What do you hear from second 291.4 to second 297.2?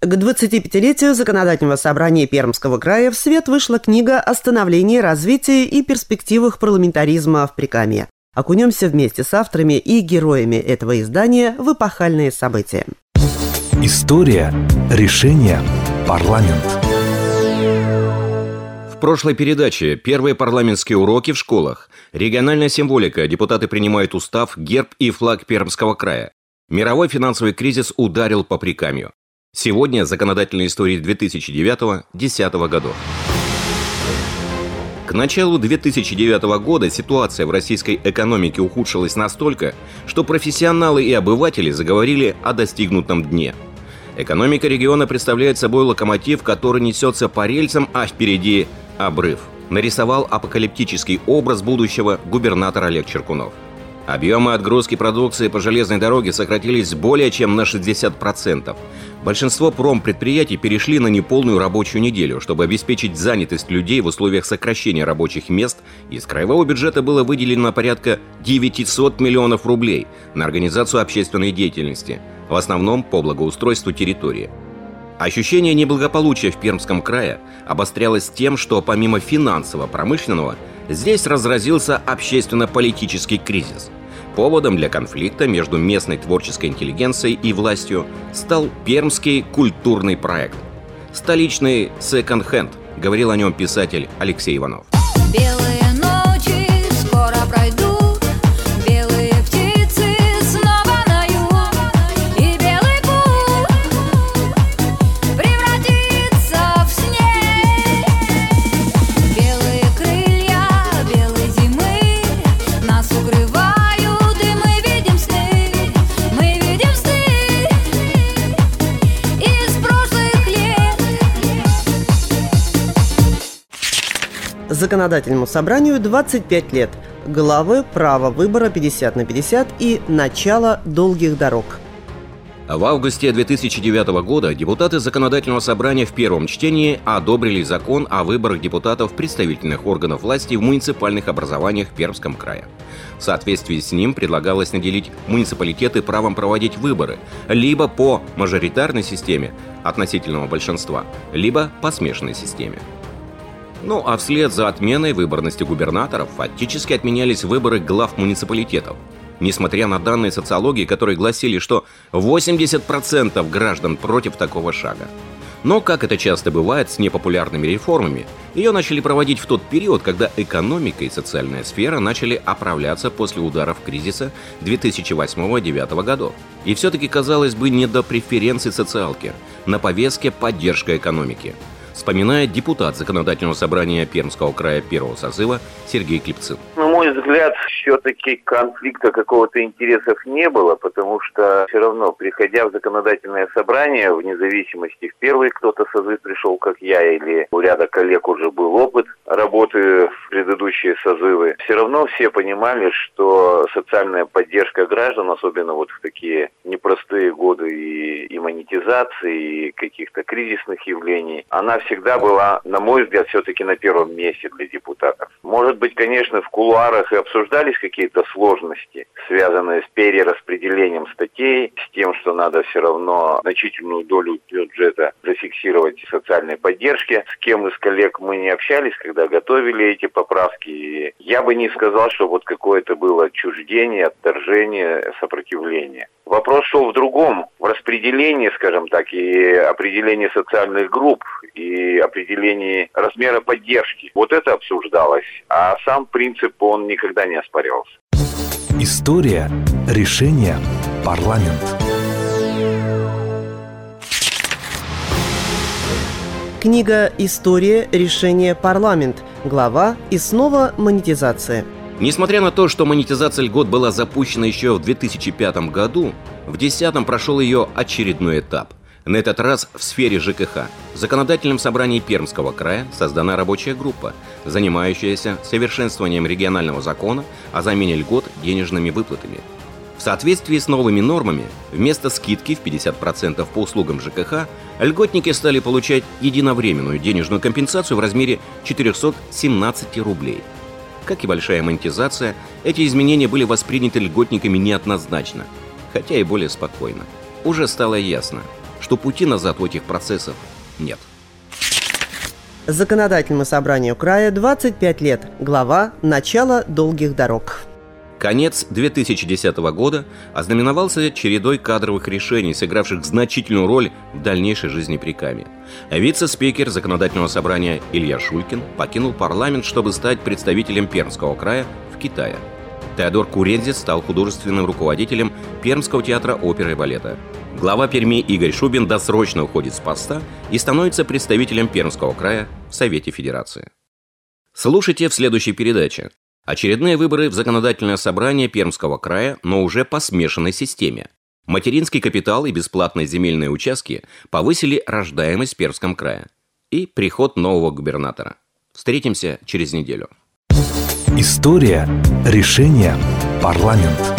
монетизация, эти изменения были восприняты льготниками неоднозначно, хотя и более спокойно.